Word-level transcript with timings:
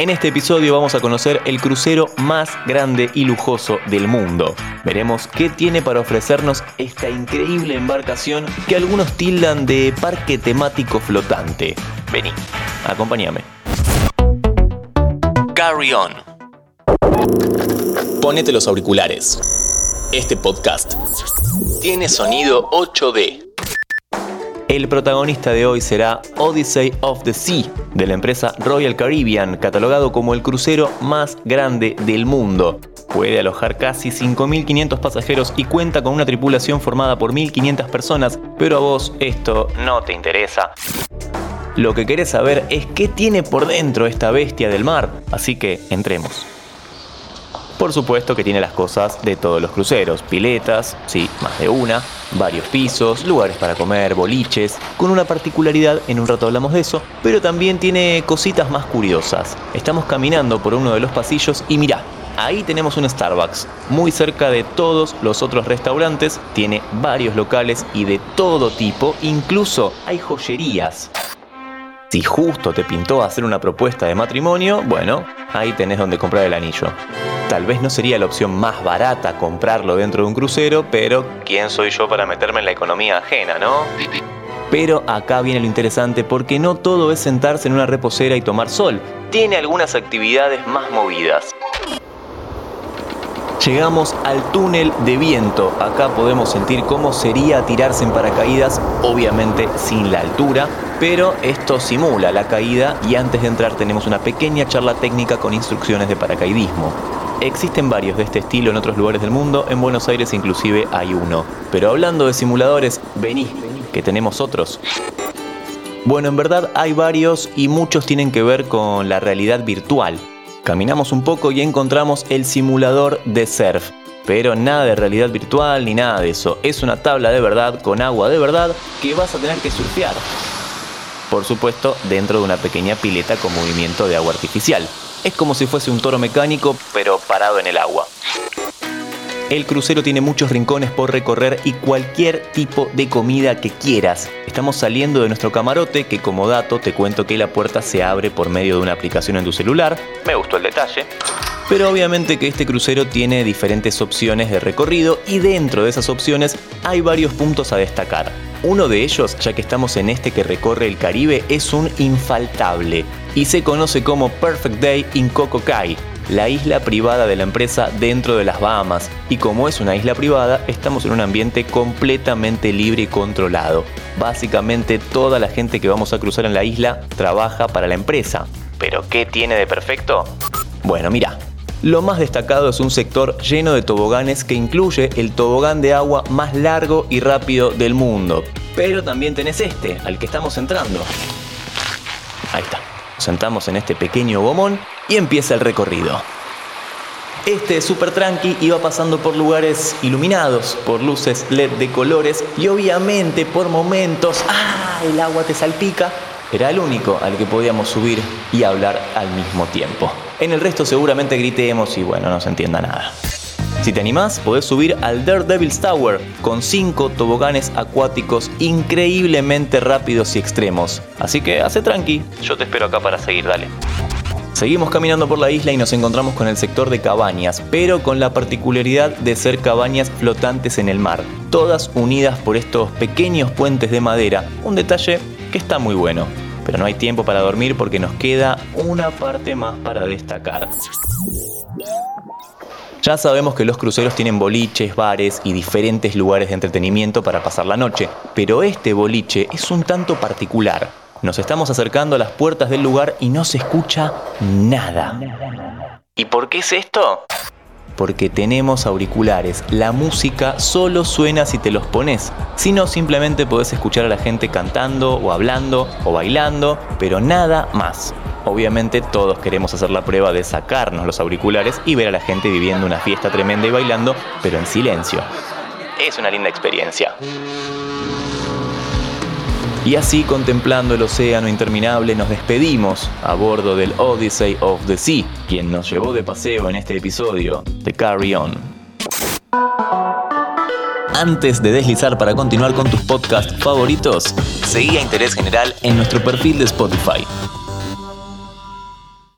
En 0.00 0.08
este 0.08 0.28
episodio 0.28 0.72
vamos 0.72 0.94
a 0.94 1.00
conocer 1.00 1.42
el 1.44 1.60
crucero 1.60 2.06
más 2.16 2.48
grande 2.66 3.10
y 3.12 3.26
lujoso 3.26 3.76
del 3.88 4.08
mundo. 4.08 4.54
Veremos 4.82 5.26
qué 5.26 5.50
tiene 5.50 5.82
para 5.82 6.00
ofrecernos 6.00 6.64
esta 6.78 7.10
increíble 7.10 7.74
embarcación 7.74 8.46
que 8.66 8.76
algunos 8.76 9.12
tildan 9.18 9.66
de 9.66 9.92
parque 10.00 10.38
temático 10.38 11.00
flotante. 11.00 11.74
Vení, 12.10 12.32
acompáñame. 12.86 13.42
Carry 15.54 15.92
on. 15.92 16.14
Ponete 18.22 18.52
los 18.52 18.66
auriculares. 18.68 19.38
Este 20.12 20.34
podcast 20.34 20.94
tiene 21.82 22.08
sonido 22.08 22.70
8D. 22.70 23.49
El 24.70 24.86
protagonista 24.88 25.50
de 25.50 25.66
hoy 25.66 25.80
será 25.80 26.22
Odyssey 26.36 26.92
of 27.00 27.24
the 27.24 27.34
Sea, 27.34 27.64
de 27.92 28.06
la 28.06 28.14
empresa 28.14 28.54
Royal 28.60 28.94
Caribbean, 28.94 29.56
catalogado 29.56 30.12
como 30.12 30.32
el 30.32 30.44
crucero 30.44 30.92
más 31.00 31.38
grande 31.44 31.96
del 32.06 32.24
mundo. 32.24 32.78
Puede 33.12 33.40
alojar 33.40 33.78
casi 33.78 34.10
5.500 34.10 35.00
pasajeros 35.00 35.52
y 35.56 35.64
cuenta 35.64 36.04
con 36.04 36.14
una 36.14 36.24
tripulación 36.24 36.80
formada 36.80 37.18
por 37.18 37.32
1.500 37.32 37.90
personas, 37.90 38.38
pero 38.60 38.76
a 38.76 38.78
vos 38.78 39.12
esto 39.18 39.66
no 39.84 40.02
te 40.02 40.12
interesa. 40.12 40.70
Lo 41.74 41.92
que 41.92 42.06
querés 42.06 42.30
saber 42.30 42.64
es 42.70 42.86
qué 42.86 43.08
tiene 43.08 43.42
por 43.42 43.66
dentro 43.66 44.06
esta 44.06 44.30
bestia 44.30 44.68
del 44.68 44.84
mar, 44.84 45.10
así 45.32 45.56
que 45.56 45.80
entremos. 45.90 46.46
Por 47.76 47.92
supuesto 47.92 48.36
que 48.36 48.44
tiene 48.44 48.60
las 48.60 48.72
cosas 48.72 49.20
de 49.22 49.34
todos 49.34 49.60
los 49.60 49.72
cruceros, 49.72 50.22
piletas, 50.22 50.96
sí, 51.06 51.28
más 51.42 51.58
de 51.58 51.68
una, 51.68 52.04
varios 52.32 52.66
pisos, 52.68 53.24
lugares 53.24 53.56
para 53.56 53.74
comer, 53.74 54.14
boliches, 54.14 54.76
con 54.96 55.10
una 55.10 55.24
particularidad, 55.24 56.00
en 56.08 56.20
un 56.20 56.26
rato 56.26 56.46
hablamos 56.46 56.72
de 56.72 56.80
eso, 56.80 57.02
pero 57.22 57.40
también 57.40 57.78
tiene 57.78 58.22
cositas 58.26 58.70
más 58.70 58.84
curiosas. 58.86 59.56
Estamos 59.74 60.04
caminando 60.04 60.62
por 60.62 60.74
uno 60.74 60.92
de 60.92 61.00
los 61.00 61.10
pasillos 61.10 61.64
y 61.68 61.78
mirá, 61.78 62.02
Ahí 62.36 62.62
tenemos 62.62 62.96
un 62.96 63.10
Starbucks, 63.10 63.66
muy 63.90 64.10
cerca 64.10 64.50
de 64.50 64.64
todos 64.64 65.14
los 65.20 65.42
otros 65.42 65.66
restaurantes, 65.66 66.40
tiene 66.54 66.80
varios 66.92 67.36
locales 67.36 67.84
y 67.92 68.04
de 68.04 68.18
todo 68.34 68.70
tipo, 68.70 69.14
incluso 69.20 69.92
hay 70.06 70.18
joyerías. 70.18 71.10
Si 72.10 72.24
justo 72.24 72.72
te 72.72 72.82
pintó 72.82 73.22
hacer 73.22 73.44
una 73.44 73.60
propuesta 73.60 74.06
de 74.06 74.16
matrimonio, 74.16 74.82
bueno, 74.84 75.24
ahí 75.52 75.70
tenés 75.74 75.96
donde 75.96 76.18
comprar 76.18 76.42
el 76.42 76.52
anillo. 76.54 76.88
Tal 77.48 77.66
vez 77.66 77.80
no 77.80 77.88
sería 77.88 78.18
la 78.18 78.26
opción 78.26 78.50
más 78.52 78.82
barata 78.82 79.38
comprarlo 79.38 79.94
dentro 79.94 80.24
de 80.24 80.26
un 80.26 80.34
crucero, 80.34 80.84
pero 80.90 81.24
¿quién 81.44 81.70
soy 81.70 81.90
yo 81.90 82.08
para 82.08 82.26
meterme 82.26 82.58
en 82.58 82.64
la 82.64 82.72
economía 82.72 83.18
ajena, 83.18 83.60
no? 83.60 83.84
Pero 84.72 85.04
acá 85.06 85.40
viene 85.40 85.60
lo 85.60 85.66
interesante 85.66 86.24
porque 86.24 86.58
no 86.58 86.74
todo 86.74 87.12
es 87.12 87.20
sentarse 87.20 87.68
en 87.68 87.74
una 87.74 87.86
reposera 87.86 88.34
y 88.34 88.40
tomar 88.40 88.68
sol. 88.68 89.00
Tiene 89.30 89.54
algunas 89.54 89.94
actividades 89.94 90.66
más 90.66 90.90
movidas. 90.90 91.54
Llegamos 93.64 94.16
al 94.24 94.42
túnel 94.50 94.92
de 95.04 95.16
viento. 95.16 95.72
Acá 95.78 96.08
podemos 96.08 96.50
sentir 96.50 96.82
cómo 96.82 97.12
sería 97.12 97.64
tirarse 97.66 98.02
en 98.02 98.10
paracaídas, 98.10 98.80
obviamente 99.02 99.68
sin 99.76 100.10
la 100.10 100.20
altura, 100.20 100.66
pero 101.00 101.34
esto 101.42 101.80
simula 101.80 102.30
la 102.30 102.46
caída 102.46 103.00
y 103.08 103.14
antes 103.14 103.40
de 103.40 103.48
entrar 103.48 103.74
tenemos 103.74 104.06
una 104.06 104.18
pequeña 104.18 104.68
charla 104.68 104.94
técnica 104.94 105.38
con 105.38 105.54
instrucciones 105.54 106.10
de 106.10 106.14
paracaidismo. 106.14 106.92
Existen 107.40 107.88
varios 107.88 108.18
de 108.18 108.24
este 108.24 108.40
estilo 108.40 108.70
en 108.70 108.76
otros 108.76 108.98
lugares 108.98 109.22
del 109.22 109.30
mundo, 109.30 109.64
en 109.70 109.80
Buenos 109.80 110.08
Aires 110.08 110.34
inclusive 110.34 110.86
hay 110.92 111.14
uno. 111.14 111.46
Pero 111.72 111.88
hablando 111.88 112.26
de 112.26 112.34
simuladores, 112.34 113.00
vení, 113.14 113.48
que 113.94 114.02
tenemos 114.02 114.42
otros. 114.42 114.78
Bueno, 116.04 116.28
en 116.28 116.36
verdad 116.36 116.70
hay 116.74 116.92
varios 116.92 117.48
y 117.56 117.68
muchos 117.68 118.04
tienen 118.04 118.30
que 118.30 118.42
ver 118.42 118.68
con 118.68 119.08
la 119.08 119.20
realidad 119.20 119.64
virtual. 119.64 120.18
Caminamos 120.64 121.12
un 121.12 121.22
poco 121.22 121.50
y 121.50 121.62
encontramos 121.62 122.26
el 122.28 122.44
simulador 122.44 123.20
de 123.24 123.46
surf. 123.46 123.90
Pero 124.26 124.54
nada 124.54 124.84
de 124.84 124.96
realidad 124.96 125.30
virtual 125.30 125.86
ni 125.86 125.94
nada 125.94 126.20
de 126.20 126.30
eso. 126.30 126.58
Es 126.62 126.82
una 126.82 126.96
tabla 126.96 127.30
de 127.30 127.40
verdad 127.40 127.80
con 127.80 128.02
agua 128.02 128.28
de 128.28 128.38
verdad 128.38 128.72
que 129.00 129.14
vas 129.14 129.34
a 129.34 129.38
tener 129.38 129.56
que 129.58 129.70
surfear. 129.70 130.14
Por 131.30 131.44
supuesto, 131.44 131.96
dentro 132.08 132.40
de 132.40 132.44
una 132.44 132.56
pequeña 132.56 132.96
pileta 132.96 133.36
con 133.36 133.54
movimiento 133.54 134.08
de 134.08 134.16
agua 134.16 134.32
artificial. 134.32 134.86
Es 135.22 135.32
como 135.34 135.54
si 135.54 135.66
fuese 135.66 135.90
un 135.90 136.00
toro 136.00 136.18
mecánico, 136.18 136.76
pero 136.92 137.18
parado 137.18 137.60
en 137.60 137.68
el 137.68 137.78
agua. 137.78 138.06
El 139.50 139.66
crucero 139.66 140.02
tiene 140.02 140.20
muchos 140.20 140.50
rincones 140.50 140.92
por 140.92 141.10
recorrer 141.10 141.60
y 141.64 141.72
cualquier 141.72 142.52
tipo 142.52 142.88
de 142.92 143.08
comida 143.08 143.60
que 143.60 143.70
quieras. 143.70 144.30
Estamos 144.46 144.76
saliendo 144.76 145.22
de 145.22 145.28
nuestro 145.28 145.50
camarote 145.50 146.06
que 146.06 146.20
como 146.20 146.46
dato 146.46 146.78
te 146.78 146.94
cuento 146.94 147.26
que 147.26 147.36
la 147.36 147.52
puerta 147.52 147.82
se 147.82 148.04
abre 148.04 148.30
por 148.30 148.48
medio 148.48 148.76
de 148.76 148.82
una 148.82 148.92
aplicación 148.92 149.36
en 149.36 149.44
tu 149.44 149.52
celular. 149.52 149.98
Me 150.24 150.36
gustó 150.36 150.56
el 150.56 150.62
detalle. 150.62 151.04
Pero 151.70 151.88
obviamente 151.88 152.36
que 152.36 152.48
este 152.48 152.66
crucero 152.66 153.06
tiene 153.06 153.44
diferentes 153.44 154.02
opciones 154.02 154.50
de 154.50 154.58
recorrido 154.58 155.20
y 155.28 155.38
dentro 155.38 155.84
de 155.84 155.90
esas 155.90 156.08
opciones 156.08 156.56
hay 156.82 157.00
varios 157.00 157.32
puntos 157.32 157.72
a 157.72 157.76
destacar. 157.76 158.32
Uno 158.64 158.88
de 158.88 159.04
ellos, 159.04 159.38
ya 159.38 159.52
que 159.52 159.60
estamos 159.60 159.96
en 159.96 160.10
este 160.10 160.32
que 160.32 160.42
recorre 160.42 160.88
el 160.88 160.98
Caribe, 160.98 161.44
es 161.48 161.72
un 161.72 161.88
infaltable 161.98 163.04
y 163.36 163.44
se 163.44 163.62
conoce 163.62 164.02
como 164.02 164.30
Perfect 164.30 164.80
Day 164.80 165.06
in 165.14 165.28
Coco 165.28 165.60
Cay, 165.60 165.96
la 166.28 166.48
isla 166.48 166.80
privada 166.80 167.28
de 167.28 167.36
la 167.36 167.44
empresa 167.44 167.88
dentro 168.00 168.36
de 168.36 168.44
las 168.44 168.58
Bahamas. 168.58 169.08
Y 169.28 169.36
como 169.36 169.68
es 169.68 169.80
una 169.80 169.94
isla 169.94 170.16
privada, 170.16 170.64
estamos 170.66 171.04
en 171.04 171.12
un 171.12 171.20
ambiente 171.20 171.62
completamente 171.62 172.72
libre 172.72 173.02
y 173.02 173.06
controlado. 173.06 173.84
Básicamente 174.18 174.98
toda 174.98 175.38
la 175.38 175.46
gente 175.46 175.78
que 175.78 175.88
vamos 175.88 176.12
a 176.12 176.18
cruzar 176.18 176.46
en 176.46 176.54
la 176.54 176.64
isla 176.64 177.02
trabaja 177.16 177.68
para 177.68 177.86
la 177.86 177.94
empresa. 177.94 178.48
¿Pero 178.76 179.04
qué 179.08 179.24
tiene 179.24 179.54
de 179.54 179.68
perfecto? 179.68 180.24
Bueno, 180.82 181.10
mira, 181.10 181.38
lo 181.82 182.02
más 182.02 182.18
destacado 182.18 182.68
es 182.68 182.80
un 182.80 182.90
sector 182.90 183.38
lleno 183.38 183.72
de 183.72 183.82
toboganes 183.82 184.44
que 184.44 184.54
incluye 184.54 185.10
el 185.16 185.32
tobogán 185.32 185.80
de 185.80 185.94
agua 185.94 186.24
más 186.28 186.54
largo 186.54 187.06
y 187.08 187.20
rápido 187.20 187.70
del 187.70 187.94
mundo. 187.94 188.44
Pero 188.76 189.02
también 189.02 189.34
tenés 189.34 189.60
este, 189.60 189.98
al 190.04 190.18
que 190.18 190.26
estamos 190.26 190.58
entrando. 190.58 191.00
Ahí 192.52 192.62
está. 192.62 192.80
Nos 193.16 193.24
sentamos 193.24 193.68
en 193.68 193.76
este 193.76 193.94
pequeño 193.94 194.40
gomón 194.40 194.78
y 195.08 195.16
empieza 195.16 195.54
el 195.54 195.60
recorrido. 195.60 196.20
Este 197.46 197.78
es 197.78 197.84
súper 197.86 198.10
tranqui 198.10 198.68
va 198.68 198.78
pasando 198.78 199.18
por 199.18 199.34
lugares 199.34 199.96
iluminados, 200.02 200.76
por 200.84 201.02
luces 201.02 201.46
LED 201.48 201.70
de 201.72 201.90
colores 201.90 202.44
y 202.58 202.68
obviamente 202.68 203.46
por 203.46 203.70
momentos, 203.70 204.44
¡ah! 204.48 205.00
El 205.02 205.18
agua 205.18 205.44
te 205.44 205.54
salpica. 205.54 206.12
Era 206.52 206.68
el 206.68 206.78
único 206.78 207.18
al 207.22 207.38
que 207.38 207.46
podíamos 207.46 207.88
subir 207.88 208.20
y 208.52 208.64
hablar 208.64 209.00
al 209.14 209.30
mismo 209.30 209.64
tiempo. 209.66 210.12
En 210.40 210.52
el 210.52 210.60
resto 210.62 210.86
seguramente 210.86 211.36
gritemos 211.36 211.98
y 211.98 212.02
bueno, 212.02 212.30
no 212.30 212.40
se 212.40 212.48
entienda 212.48 212.80
nada. 212.80 213.12
Si 213.82 213.92
te 213.92 214.00
animás, 214.00 214.40
podés 214.40 214.64
subir 214.64 214.96
al 215.02 215.26
Daredevil's 215.26 215.80
Tower 215.80 216.18
con 216.40 216.62
5 216.62 217.10
toboganes 217.10 217.70
acuáticos 217.76 218.50
increíblemente 218.58 219.80
rápidos 219.80 220.36
y 220.36 220.38
extremos. 220.38 221.02
Así 221.18 221.42
que 221.42 221.60
hace 221.60 221.82
tranqui, 221.82 222.22
yo 222.42 222.56
te 222.56 222.64
espero 222.64 222.86
acá 222.86 223.00
para 223.00 223.18
seguir, 223.18 223.44
dale. 223.44 223.68
Seguimos 224.54 224.88
caminando 224.88 225.28
por 225.28 225.38
la 225.38 225.50
isla 225.50 225.72
y 225.72 225.76
nos 225.76 225.92
encontramos 225.92 226.34
con 226.34 226.48
el 226.48 226.56
sector 226.56 226.88
de 226.88 227.02
cabañas, 227.02 227.62
pero 227.70 228.02
con 228.02 228.18
la 228.18 228.32
particularidad 228.32 229.10
de 229.10 229.36
ser 229.36 229.58
cabañas 229.58 230.10
flotantes 230.10 230.78
en 230.78 230.88
el 230.88 230.98
mar, 230.98 231.22
todas 231.50 231.90
unidas 231.94 232.38
por 232.38 232.56
estos 232.56 232.90
pequeños 232.92 233.50
puentes 233.50 233.90
de 233.90 234.00
madera, 234.00 234.48
un 234.64 234.74
detalle 234.74 235.20
que 235.52 235.58
está 235.58 235.78
muy 235.78 235.94
bueno. 235.94 236.26
Pero 236.64 236.78
no 236.78 236.84
hay 236.84 236.94
tiempo 236.94 237.24
para 237.24 237.40
dormir 237.40 237.76
porque 237.76 237.98
nos 237.98 238.12
queda 238.14 238.58
una 238.74 239.10
parte 239.10 239.54
más 239.54 239.76
para 239.78 240.06
destacar. 240.06 240.68
Ya 243.02 243.16
sabemos 243.16 243.54
que 243.54 243.64
los 243.64 243.78
cruceros 243.78 244.14
tienen 244.14 244.38
boliches, 244.38 244.94
bares 244.94 245.40
y 245.42 245.54
diferentes 245.54 246.14
lugares 246.14 246.48
de 246.48 246.54
entretenimiento 246.54 247.22
para 247.22 247.42
pasar 247.42 247.64
la 247.64 247.78
noche, 247.78 248.10
pero 248.34 248.62
este 248.62 248.92
boliche 248.92 249.48
es 249.52 249.70
un 249.70 249.84
tanto 249.84 250.16
particular. 250.16 250.90
Nos 251.22 251.38
estamos 251.38 251.70
acercando 251.70 252.16
a 252.16 252.18
las 252.18 252.30
puertas 252.30 252.68
del 252.68 252.82
lugar 252.82 253.14
y 253.18 253.30
no 253.30 253.44
se 253.44 253.58
escucha 253.58 254.12
nada. 254.40 256.00
¿Y 256.14 256.26
por 256.26 256.50
qué 256.50 256.58
es 256.58 256.72
esto? 256.72 257.24
Porque 257.96 258.30
tenemos 258.30 258.86
auriculares. 258.86 259.64
La 259.70 259.92
música 259.92 260.58
solo 260.58 261.04
suena 261.04 261.46
si 261.46 261.58
te 261.58 261.70
los 261.70 261.86
pones. 261.86 262.32
Si 262.56 262.72
no, 262.72 262.86
simplemente 262.86 263.46
podés 263.46 263.72
escuchar 263.72 264.04
a 264.04 264.08
la 264.08 264.18
gente 264.18 264.48
cantando 264.48 265.14
o 265.14 265.32
hablando 265.32 265.88
o 266.04 266.12
bailando, 266.12 266.78
pero 266.98 267.20
nada 267.20 267.68
más. 267.72 268.14
Obviamente 268.44 269.02
todos 269.02 269.38
queremos 269.38 269.74
hacer 269.74 269.90
la 269.90 270.04
prueba 270.04 270.32
de 270.32 270.44
sacarnos 270.44 271.04
los 271.04 271.20
auriculares 271.20 271.80
y 271.84 271.94
ver 271.94 272.08
a 272.08 272.12
la 272.12 272.20
gente 272.20 272.48
viviendo 272.50 272.86
una 272.86 272.98
fiesta 272.98 273.30
tremenda 273.30 273.66
y 273.66 273.70
bailando, 273.70 274.14
pero 274.42 274.58
en 274.58 274.66
silencio. 274.66 275.22
Es 276.00 276.18
una 276.18 276.30
linda 276.30 276.48
experiencia. 276.48 277.14
Y 279.84 279.94
así, 279.94 280.24
contemplando 280.24 280.94
el 280.94 281.02
océano 281.02 281.48
interminable, 281.48 282.14
nos 282.14 282.28
despedimos 282.28 283.08
a 283.22 283.34
bordo 283.34 283.76
del 283.76 283.94
Odyssey 283.96 284.56
of 284.60 284.84
the 284.86 284.96
Sea, 284.96 285.24
quien 285.48 285.70
nos 285.70 285.90
llevó 285.90 286.12
de 286.12 286.22
paseo 286.22 286.68
en 286.68 286.76
este 286.76 286.98
episodio 286.98 287.62
de 287.66 287.92
Carry 287.92 288.34
On. 288.34 288.52
Antes 291.14 291.62
de 291.62 291.72
deslizar 291.72 292.18
para 292.18 292.34
continuar 292.34 292.74
con 292.74 292.90
tus 292.90 293.00
podcasts 293.00 293.54
favoritos, 293.58 294.34
seguí 294.66 294.98
a 294.98 295.02
Interés 295.02 295.34
General 295.34 295.74
en 295.82 295.96
nuestro 295.96 296.22
perfil 296.22 296.58
de 296.58 296.64
Spotify 296.64 297.26